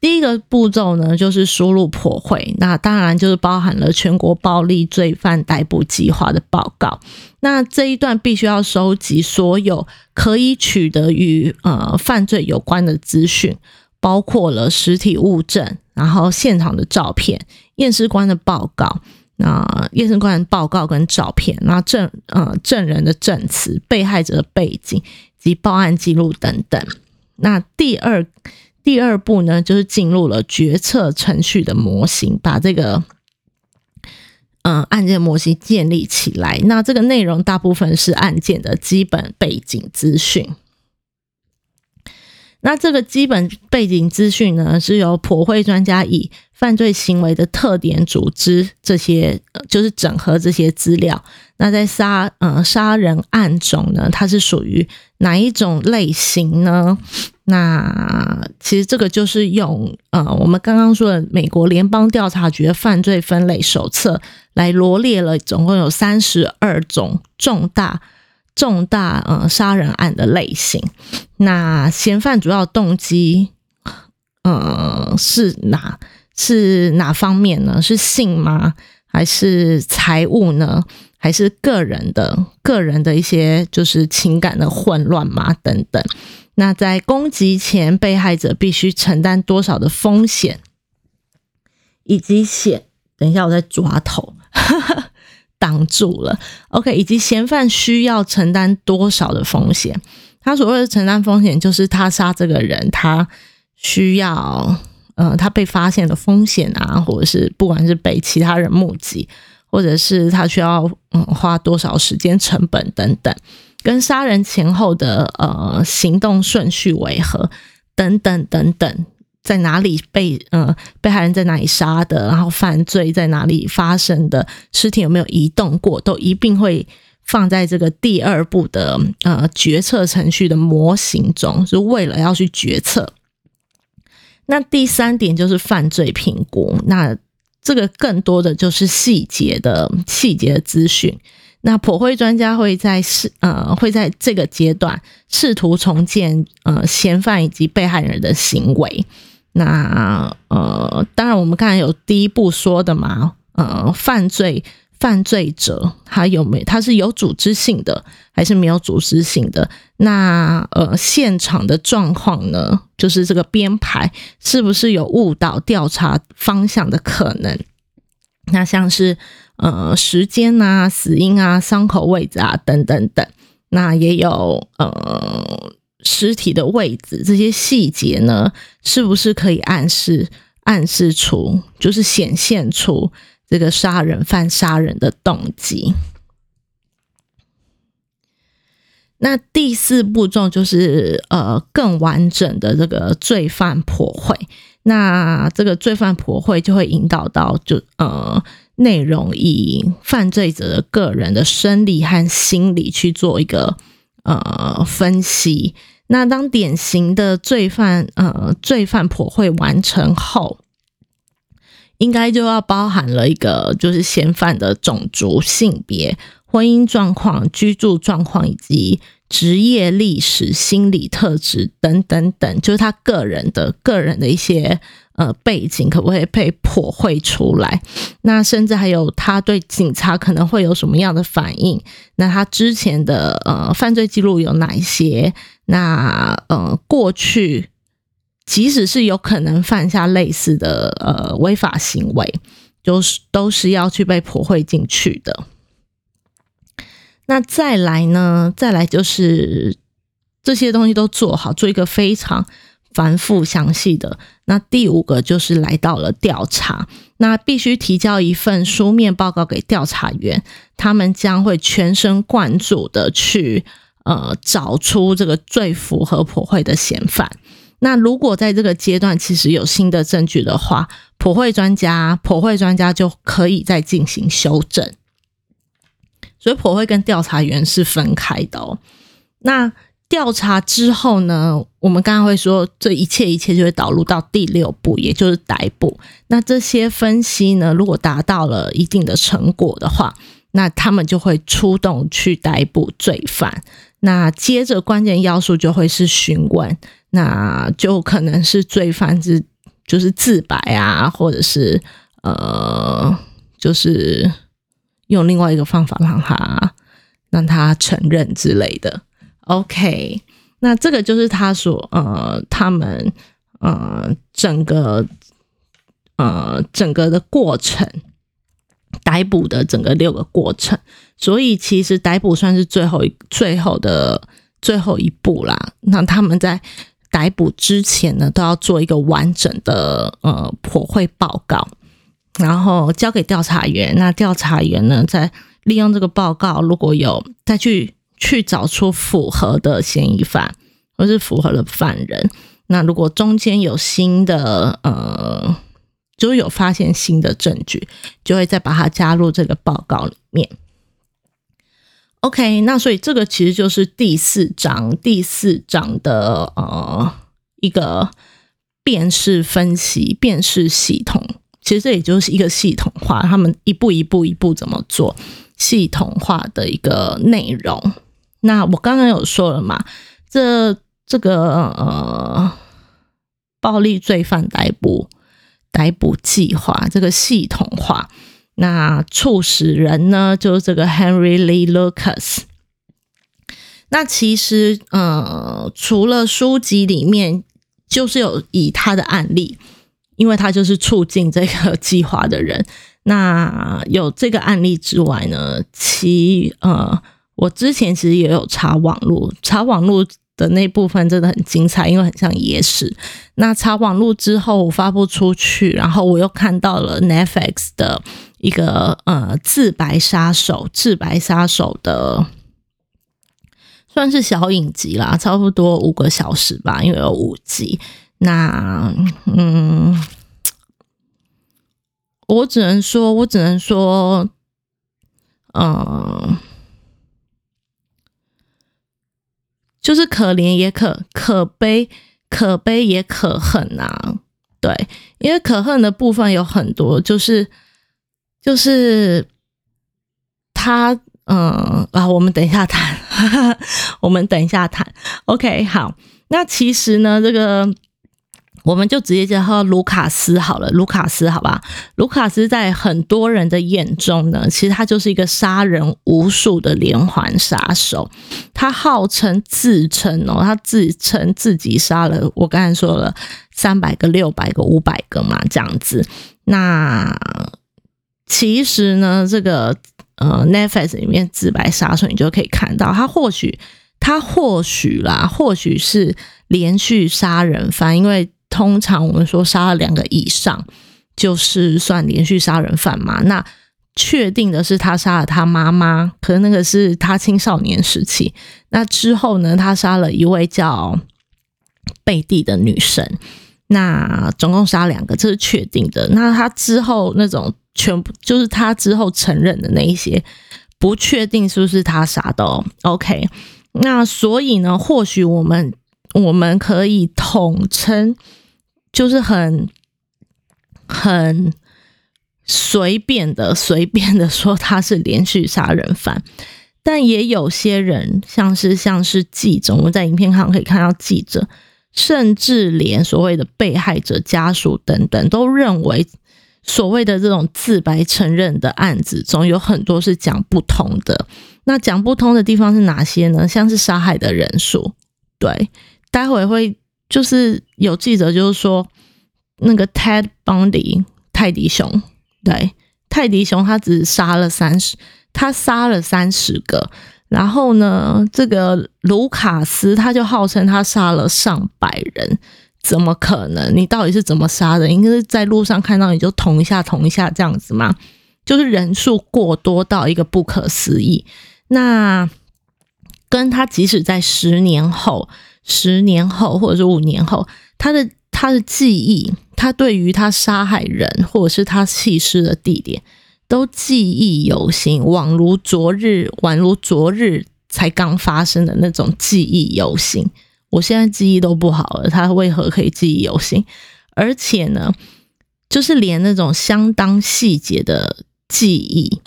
[0.00, 6.98] 第一个步骤呢，就是输入破会，那当然就是包含了全国暴力罪犯逮捕计划的报告。
[7.40, 13.54] 那这一段必须要收集所有可以取得与呃犯罪有关的资讯，
[14.00, 17.38] 包括了实体物证，然后现场的照片、
[17.76, 19.02] 验尸官的报告，
[19.36, 25.02] 那验尸官报告跟照片，然后证呃证人的证词、被害者的背景
[25.38, 26.82] 及报案记录等等。
[27.36, 28.26] 那第二。
[28.82, 33.02] 第二步呢，就是进入了决策程序的模型，把这个
[34.62, 36.58] 嗯案件模型建立起来。
[36.64, 40.54] 那这个内容大部分是案件的基本背景资讯。
[42.62, 51.24] 那这个基本背景资讯呢，是由普会专家以犯罪行为的特点、组织这些，就是整合这些资料。
[51.56, 54.86] 那在杀呃杀人案中呢，它是属于
[55.18, 56.98] 哪一种类型呢？
[57.50, 64.20] 那其实这个就是用呃我们刚刚说的美国联邦调查局的犯罪分类手册
[64.54, 68.00] 来罗列了，总共有三十二种重大。
[68.56, 70.82] 重大呃杀人案的类型，
[71.38, 73.50] 那嫌犯主要动机
[74.42, 75.98] 呃是哪
[76.36, 77.80] 是哪方面呢？
[77.80, 78.74] 是性吗？
[79.06, 80.82] 还是财物呢？
[81.16, 85.56] 还是个人的个人的一些就是情感的混乱吗？
[85.62, 86.02] 等等。
[86.60, 90.60] 那在攻击前，被害者必须承担多少的风险，
[92.04, 92.82] 以及险？
[93.16, 94.34] 等一下，我在抓头。
[95.58, 99.98] 挡住了，OK，以及嫌犯需要承担多少的风险？
[100.40, 103.28] 他所谓的承担风险，就是他杀这个人，他
[103.76, 104.74] 需要
[105.16, 109.28] 呃，他被发现的风险啊，或者是不管是被其他人目击，
[109.66, 113.34] 或者是他需要嗯花多少时间成本等等，
[113.82, 117.50] 跟杀人前后的呃行动顺序为何
[117.94, 119.06] 等等等等。
[119.42, 126.86] 在哪里被呃被害人在哪里杀的，然后犯罪在哪里发生的，尸体有没有移动过，都一并会
[127.24, 133.14] 放在这个第二步的呃决策程序的模型中，是为了要去决策。
[134.44, 137.16] 那第三点就是犯罪评估，那
[137.62, 141.18] 这个更多的就是细节的细节的资讯。
[141.62, 149.04] 那破会专家会在试呃会在这个阶段试图重建呃嫌犯以及被害人的行为。
[149.52, 154.62] 那呃，当然，我们刚才有第一步说的嘛，呃，犯罪
[155.00, 159.68] 犯罪者他有没他是有组织性的还是没有组织性的？
[159.96, 167.58] 那呃，现场的状况呢，就是这个编排是不是有误导调查方向的可能？
[168.52, 169.18] 那像是
[169.60, 173.26] 呃时间啊、死因啊、伤口位置啊等等等，
[173.68, 175.72] 那也有呃。
[176.02, 180.30] 尸体的位置这些细节呢，是不是可以暗示
[180.62, 183.12] 暗示出，就是显现出
[183.46, 185.92] 这个杀人犯杀人的动机？
[189.18, 194.34] 那第四步骤就是呃更完整的这个罪犯破会。
[194.84, 198.42] 那这个罪犯破会就会引导到就呃
[198.80, 203.76] 内容以犯罪者的个人的生理和心理去做一个。
[204.22, 205.74] 呃，分析。
[206.08, 210.58] 那当典型的罪犯，呃，罪犯破会完成后，
[211.96, 224.78] 应该就要包含了一个，就是嫌犯的种族、性别、婚姻状况、居住状况以及职业历史、心理特质等等等，就是他个人的个人的一些。
[225.16, 227.82] 呃，背景可不可以被破绘出来？
[228.22, 231.78] 那甚至还有他对警察可能会有什么样的反应？
[232.16, 235.34] 那他之前的呃犯罪记录有哪一些？
[235.66, 237.68] 那呃过去
[238.46, 242.34] 即使是有可能犯下类似的呃违法行为，
[242.82, 245.44] 就是都是要去被破绘进去的。
[247.30, 248.52] 那再来呢？
[248.56, 249.76] 再来就是
[250.42, 252.44] 这些东西都做好，做一个非常。
[252.92, 256.88] 繁复详细的那第五个就是来到了调查，
[257.18, 260.42] 那必须提交一份书面报告给调查员，
[260.76, 263.64] 他们将会全神贯注的去
[264.02, 267.30] 呃找出这个最符合普惠的嫌犯。
[267.78, 274.92] 那如果在这个阶段其实有新的证据的话，普惠专家普惠专家就可以再进行修正。
[276.40, 278.76] 所以普惠跟调查员是分开的哦。
[279.40, 279.70] 那
[280.08, 286.00] 调查之后呢，我们刚刚会说，这一切一切就会导入到第六步，也就是逮捕。
[286.26, 290.12] 那这些分析呢，如果达到了一定的成果的话，
[290.50, 293.62] 那他们就会出动去逮捕罪犯。
[294.00, 296.76] 那接着关键要素就会是询问，
[297.10, 299.40] 那就可能是罪犯是
[299.86, 301.80] 就是自白啊，或者是
[302.22, 303.16] 呃，
[303.56, 304.28] 就是
[305.10, 306.74] 用另外一个方法让他
[307.30, 309.02] 让他承认之类的。
[309.42, 310.22] OK，
[310.60, 313.12] 那这个就是他所呃，他们
[313.60, 315.04] 呃，整个
[316.16, 317.86] 呃，整个的过程，
[319.02, 320.78] 逮捕的整个六个过程，
[321.16, 324.28] 所以其实逮捕算是最后一最后的
[324.62, 325.72] 最后一步啦。
[325.80, 326.60] 那他们在
[327.10, 331.66] 逮捕之前呢，都要做一个完整的呃破会报告，
[332.40, 333.94] 然后交给调查员。
[333.96, 335.30] 那调查员呢，在
[335.62, 337.94] 利用这个报告，如果有再去。
[338.22, 340.54] 去找出符合的嫌疑犯，
[340.98, 342.30] 或是符合的犯人。
[342.66, 345.56] 那如果中间有新的，呃，
[346.18, 347.88] 就有发现新的证据，
[348.22, 350.50] 就会再把它加入这个报告里面。
[352.20, 357.14] OK，那所以这个其实就是第四章，第四章的呃
[357.62, 358.10] 一个
[358.84, 361.26] 辨识分析、辨识系统。
[361.60, 365.14] 其实这也就是一个系统化，他们一步一步一步怎么做
[365.56, 367.92] 系统化的一个内容。
[368.40, 369.84] 那我刚刚有说了嘛，
[370.28, 372.52] 这这个呃，
[373.60, 375.08] 暴力罪犯逮捕
[375.70, 378.08] 逮捕计划这个系统化，
[378.54, 382.44] 那促使人呢，就是这个 Henry Lee Lucas。
[383.90, 387.44] 那其实呃，除了书籍里面
[387.88, 389.58] 就是有以他的案例，
[390.20, 392.62] 因为他就是促进这个计划的人。
[393.04, 397.02] 那有这个案例之外呢，其呃。
[397.36, 400.04] 我之前其实也有查网络，查网络
[400.36, 402.94] 的那部分真的很精彩，因为很像野史。
[403.36, 408.02] 那查网路之后我发布出去，然后我又看到了 Netflix 的
[408.40, 412.26] 一个呃自白杀手，自白杀手的
[413.88, 417.80] 算是小影集啦，差不多五个小时吧，因为有五集。
[418.22, 418.94] 那
[419.26, 419.94] 嗯，
[422.28, 424.28] 我只能说，我只能说，
[425.54, 426.36] 嗯。
[429.80, 431.88] 就是可怜也可可悲，
[432.28, 434.20] 可悲也可恨啊！
[434.60, 437.50] 对，因为可恨的部分有很多，就是
[438.42, 439.26] 就是
[440.52, 440.92] 他，
[441.24, 443.56] 嗯啊，我们等一下谈，
[444.02, 444.92] 我们等一下谈。
[445.24, 445.96] OK，好，
[446.28, 447.74] 那其实呢，这个。
[448.62, 451.62] 我们就直接叫卢卡斯好了，卢卡斯，好吧？
[451.94, 458.10] 卢卡斯在很多人的眼中呢，其实他就是一个杀人无数的连环杀手。
[458.52, 463.14] 他号称自称哦，他自称自己杀了我刚才说了
[463.54, 466.06] 三百个、六百个、五百个嘛，这样子。
[466.44, 467.18] 那
[468.26, 469.74] 其实呢，这个
[470.16, 473.58] 呃，Netflix 里面自白杀手，你就可以看到，他或许
[473.98, 476.14] 他或许啦，或许是
[476.46, 478.30] 连续杀人犯，因为。
[478.50, 480.66] 通常我们说杀了两个以上，
[481.16, 483.22] 就是算连续杀人犯嘛。
[483.22, 483.42] 那
[483.96, 488.34] 确定的是他杀了他妈妈，可是那个是他青少年时期。
[488.70, 490.98] 那之后呢，他杀了一位叫
[492.04, 493.08] 贝蒂的女生。
[493.68, 496.08] 那总共杀两个，这是确定的。
[496.08, 500.22] 那他之后那种全部就是他之后承认的那一些，
[500.78, 502.64] 不确定是不是他杀的。
[502.82, 503.28] OK，
[503.72, 505.72] 那所以呢，或许我们
[506.14, 508.16] 我们可以统称。
[508.92, 509.68] 就是很
[510.86, 511.52] 很
[512.44, 516.24] 随便的、随便的说他是连续杀人犯，
[516.82, 521.48] 但也有些人，像是像是记者，我们在影片上可以看到记者，
[521.92, 526.04] 甚至连所谓的被害者家属等等，都认为
[526.64, 531.28] 所谓的这种自白承认的案子中，有很多是讲不通的。
[531.64, 533.46] 那讲不通的地方是哪些呢？
[533.46, 534.94] 像是杀害的人数，
[535.38, 535.70] 对，
[536.10, 536.76] 待会会。
[537.10, 538.86] 就是有记者就是说，
[539.58, 542.00] 那个 Ted Bundy 泰迪熊，
[542.44, 542.72] 对，
[543.08, 544.96] 泰迪熊他只杀了三十，
[545.32, 546.88] 他杀了三十个，
[547.28, 552.38] 然后呢，这个卢卡斯他就号称他杀了上百人，
[552.80, 553.76] 怎么可能？
[553.76, 554.88] 你到底是怎么杀的？
[554.88, 557.96] 应该是在路上看到你就捅一下捅一下这样子吗？
[558.44, 561.26] 就是人数过多到一个不可思议。
[561.66, 562.30] 那
[563.28, 565.28] 跟他即使在十年后。
[565.70, 567.46] 十年后，或者是五年后，
[567.78, 573.00] 他的他的记忆，他对于他杀害人或者是他弃尸的地点，
[573.46, 580.28] 都记忆犹新，宛如昨日，宛如昨日才刚发生的那种记忆犹新。
[580.70, 583.64] 我现在记忆都不好了，他为何可以记忆犹新？
[584.16, 584.92] 而且呢，
[585.68, 589.20] 就是连那种相当细节的记忆，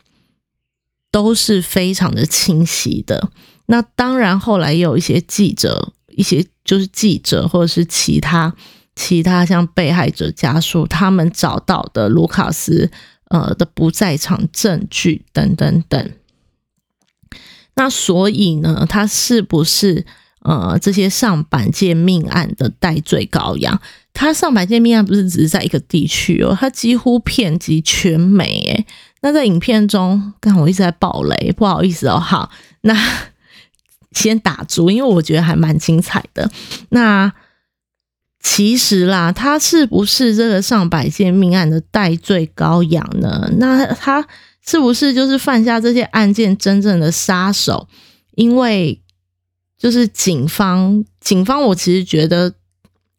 [1.09, 3.29] 都是非常的清晰的。
[3.67, 5.93] 那当然，后来也有一些记者。
[6.17, 8.53] 一些就是记者或者是其他
[8.95, 12.91] 其他像被害者家属，他们找到的卢卡斯
[13.29, 16.11] 呃的不在场证据等等等。
[17.75, 20.05] 那所以呢，他是不是
[20.41, 23.81] 呃这些上百件命案的代罪羔羊？
[24.13, 28.85] 他上百件命案不是只是在一个地区哦，他几乎遍及全美诶。
[29.21, 32.19] 那在影片中，刚我一直在爆雷，不好意思哦。
[32.19, 32.51] 好，
[32.81, 32.95] 那。
[34.13, 36.49] 先打住，因为我觉得还蛮精彩的。
[36.89, 37.31] 那
[38.39, 43.49] 其实啦，他是不是这个上百件命案的代罪羔羊呢？
[43.57, 44.27] 那他
[44.65, 47.87] 是不是就是犯下这些案件真正的杀手？
[48.35, 49.01] 因为
[49.77, 52.53] 就是警方，警方我其实觉得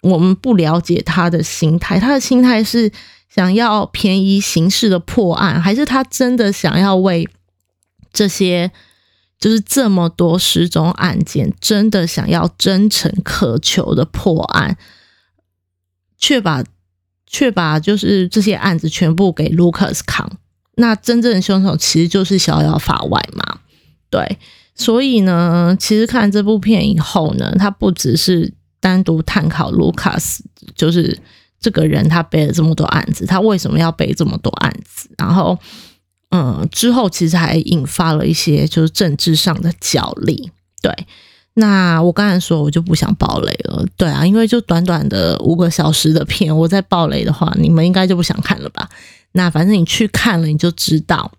[0.02, 2.92] 我们不了解他的心态，他的心态是
[3.34, 7.26] 想要便宜形式的破案，还是他真的想要为
[8.12, 8.70] 这些？
[9.38, 14.78] 就是这么多失踪案件，真的想要真诚渴求的破案，
[16.16, 16.64] 却把
[17.26, 20.38] 却把就是这些案子全部给 Lucas 扛。
[20.76, 23.60] 那真正的凶手其实就是逍遥法外嘛？
[24.08, 24.38] 对，
[24.74, 30.38] 所以呢，其实看这部片以后呢，他不只是单独探讨 Lucas，
[30.74, 31.18] 就是
[31.60, 35.58] 这个人他背了这么多案子，他为什么要背这么多案子，然后。
[36.36, 40.50] 嗯，之后其实还引发了一些就是政治上的角力。
[40.82, 40.92] 对，
[41.54, 43.86] 那我刚才说我就不想爆雷了。
[43.96, 48.90] 对啊，因为就短短的五个小时的片，我在爆雷的话，你们应该就不想看了吧？
[49.32, 51.30] 那反正你去看了，你就知道。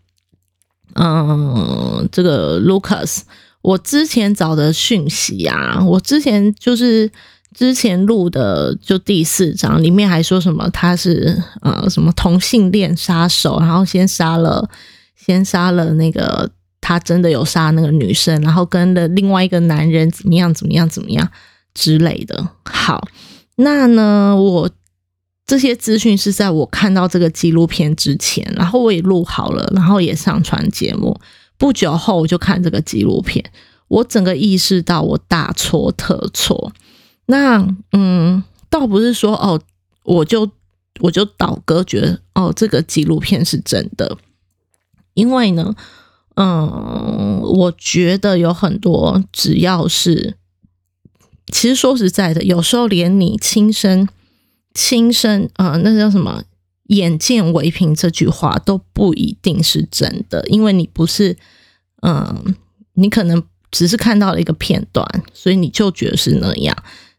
[0.94, 3.24] 嗯，这个 Lucas
[3.62, 7.12] 我之前找的讯息啊，我之前就是
[7.56, 14.70] 之前录的就第四章里面还说什么他是呃什么同性恋杀手，然后先杀了
[15.16, 16.52] 先杀了那个
[16.82, 21.28] 他真的有杀那个女生，然后跟了另外一个男人怎么样怎么样怎么样
[21.74, 22.50] 之类的。
[22.66, 23.08] 好，
[23.56, 24.70] 那呢我。
[25.48, 31.16] 这些资讯是在我看到这个纪录片之前，然后我也录好了，然后也上传节目。
[31.56, 33.46] 不久后我就看这个纪录片，
[33.88, 36.74] 我整个意识到我大错特错。
[37.28, 39.62] 那嗯，倒不是说哦，
[40.04, 40.50] 我就
[41.00, 44.18] 我就倒戈觉得哦，这个纪录片是真的，
[45.14, 45.76] 因为呢，
[46.36, 50.38] 嗯，我觉得有很多只要是，
[51.52, 54.08] 其实说实在的，有时候连你亲身。
[54.78, 56.44] 亲身啊，那叫什么？
[56.88, 61.38] 眼见为凭这句话都不一定是真的，因为你不是，
[62.02, 62.54] 嗯，
[62.96, 66.76] 你可能只是看到了一个片段，所以你就觉得是那样。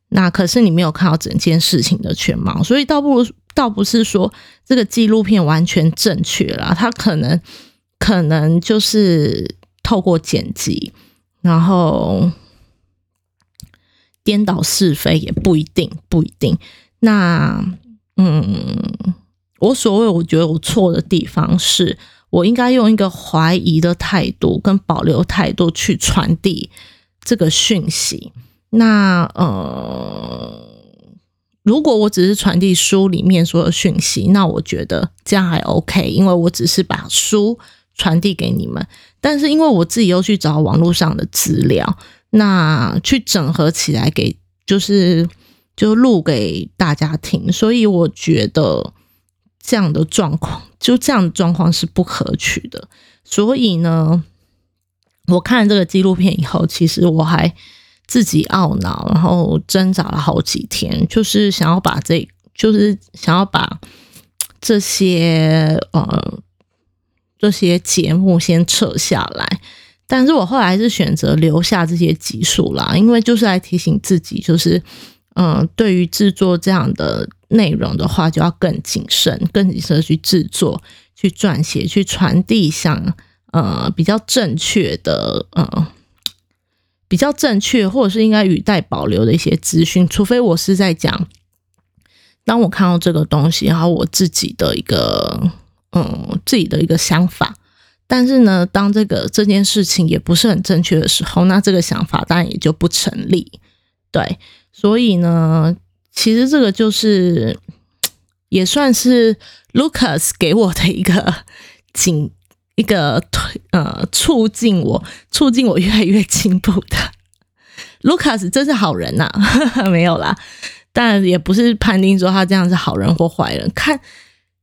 [0.08, 4.32] 那可是你没有看到整件事情的全貌，所以倒不如倒不是说
[4.64, 7.40] 这个纪录片完全正确了，它可能
[7.98, 10.92] 可能就是透过剪辑，
[11.40, 12.30] 然后
[14.22, 16.56] 颠倒是非也不一定，不一定。
[17.00, 17.64] 那，
[18.16, 19.14] 嗯，
[19.58, 21.98] 我所谓我觉得我错的地方是，
[22.30, 26.70] 我应该用一个怀疑的态度跟保留态度去传递
[27.24, 28.32] 这个讯息。
[28.76, 30.62] 那，呃，
[31.62, 37.58] 如果我只是传递书里面所有讯息，那我觉得这样还 OK，因为我只是把书
[37.94, 38.86] 传递给你们。
[39.20, 41.98] 但是因为我自己又去找网络上的资料，
[42.30, 45.28] 那去整合起来给就是。
[45.76, 48.94] 就录给大家听，所以我觉得
[49.62, 52.88] 这样的状况，就这样的状况是不可取的。
[53.24, 54.24] 所以呢，
[55.28, 57.54] 我看了这个纪录片以后，其实我还
[58.06, 63.78] 自己懊恼，然后挣扎了好几天，就是想要把这，就是想要把
[64.60, 66.38] 这些呃
[67.38, 69.60] 这些节目先撤下来。
[70.06, 74.82] 但是我后来是选择留下这些集数啦，因为就是来提醒自己，就是。
[75.38, 80.82] 嗯，对于制作这样的内容的话，就要更谨慎、更谨慎去制作、
[81.14, 83.14] 去撰写、去传递像
[83.52, 85.86] 呃比较正确的呃
[87.08, 90.08] 比较正确，或者是应该语带保留的一些资讯。
[90.08, 91.28] 除非我是在讲，
[92.44, 95.50] 当我看到这个东西，然后我自己的一个
[95.92, 97.54] 嗯自己的一个想法，
[98.06, 103.60] 但是呢，当这个这件事情也不是很正确的时候，那这个想法当然也就不成立。
[104.10, 104.38] 对。
[104.72, 105.74] 所以呢，
[106.12, 107.58] 其实这个就是
[108.50, 109.34] 也算是
[109.72, 111.34] Lucas 给我的一个
[111.94, 112.30] 警
[112.76, 116.96] 一个推呃促进我促进我越来越进步的
[118.02, 119.28] Lucas 真是好人呐，
[119.90, 120.36] 没有啦，
[120.92, 123.70] 但也不是判定说他这样是好人或坏人。
[123.74, 124.00] 看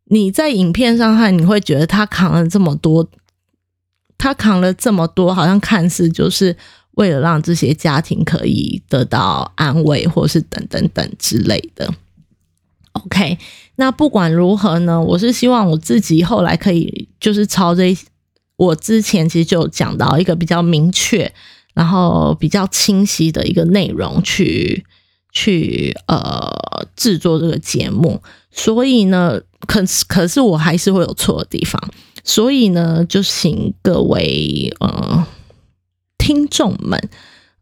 [0.05, 3.09] 你在影片上看，你会觉得他扛了这么多，
[4.17, 6.55] 他扛了这么多，好像看似就是。
[6.95, 11.91] 为了让这些家庭可以得到安慰，或是等等等之类的。
[12.93, 13.37] OK，
[13.75, 17.83] 那不管如何呢，我是希望我自己后来可以就是朝着
[18.55, 21.31] 我之前其实就讲到一个比较明确，
[21.73, 24.85] 然后比较清晰的一个内容去
[25.31, 26.51] 去呃
[26.95, 28.21] 制作这个节目。
[28.51, 31.81] 所以呢，可可是我还是会有错的地方，
[32.23, 35.25] 所以呢，就请各位呃。
[36.25, 37.09] 听众们，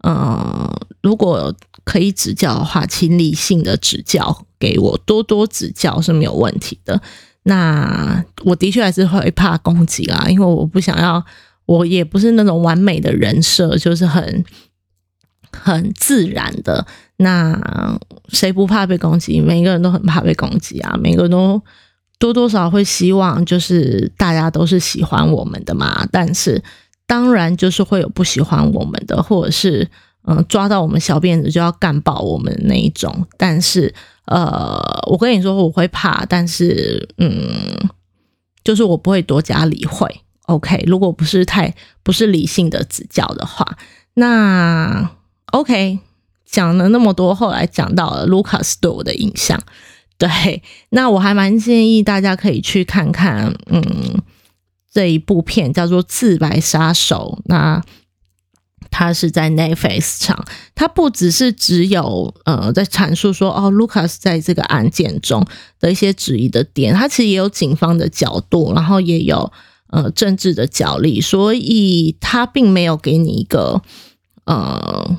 [0.04, 0.72] 呃，
[1.02, 1.52] 如果
[1.84, 7.02] 可以指教的话，请理性的指教给我，多多指教是没有问题的。
[7.44, 11.24] 那我的确还是会怕攻击啦，因为我不想要，
[11.66, 14.46] 我也不是那种完美的人设，就是很
[15.52, 16.86] 很自然的。
[17.18, 19.40] 那谁不怕被攻击？
[19.40, 21.62] 每个人都很怕被攻击啊，每个人都
[22.20, 26.08] 多多少会希望，就是大家都是喜欢我们的嘛。
[26.12, 26.64] 但是。
[27.08, 29.86] 当然，就是会有不喜欢我们的，或者是
[30.24, 33.26] 嗯抓到我们小辫子就要干爆我们那一种。
[33.38, 33.94] 但是，
[34.26, 37.78] 呃，我跟你说我会怕，但是嗯，
[38.64, 40.08] 就是我不会多加理会。
[40.48, 43.66] OK，如果不是太不是理性的指教的话，
[44.16, 45.10] 那
[45.52, 46.00] OK
[46.46, 49.62] 讲了那么多，后来讲到了 Lucas 对我的印象。
[50.18, 54.22] 对，那我还蛮建议大家可以去看看，嗯。
[54.94, 57.82] 这一部片叫做《自白杀手》，那
[58.92, 65.44] 它是在 Netflix 上，它不只是只有呃在阐述说哦，Lucas 在这个案件中
[65.80, 69.52] 的一些质疑的点，它其实也有警方的角度，然后也有
[69.88, 73.82] 呃政治的角力，所以它并没有给你一个
[74.46, 75.18] 呃，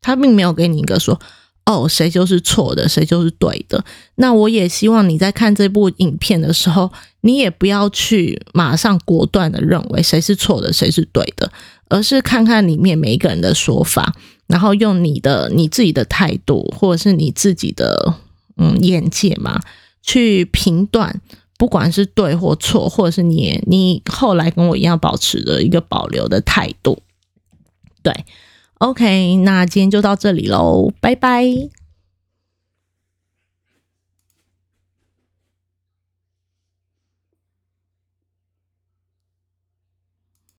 [0.00, 1.20] 他并没有给你一个说。
[1.66, 3.82] 哦，谁就是错的，谁就是对的。
[4.16, 6.92] 那我也希望你在看这部影片的时候，
[7.22, 11.50] 你也不要去马上果断的认为谁是错的，谁是对的，
[11.88, 14.14] 而是看看里面每一个人的说法，
[14.46, 18.14] 然后用你的你自己的态度，或者是你自己的
[18.56, 19.60] 嗯眼界嘛，
[20.02, 21.20] 去评断，
[21.58, 26.98] 不管是对或错，或者是你你后来跟我一样保持着一个保留的态度，
[28.02, 28.24] 对。
[28.78, 31.44] OK，那今天就到这里喽，拜拜。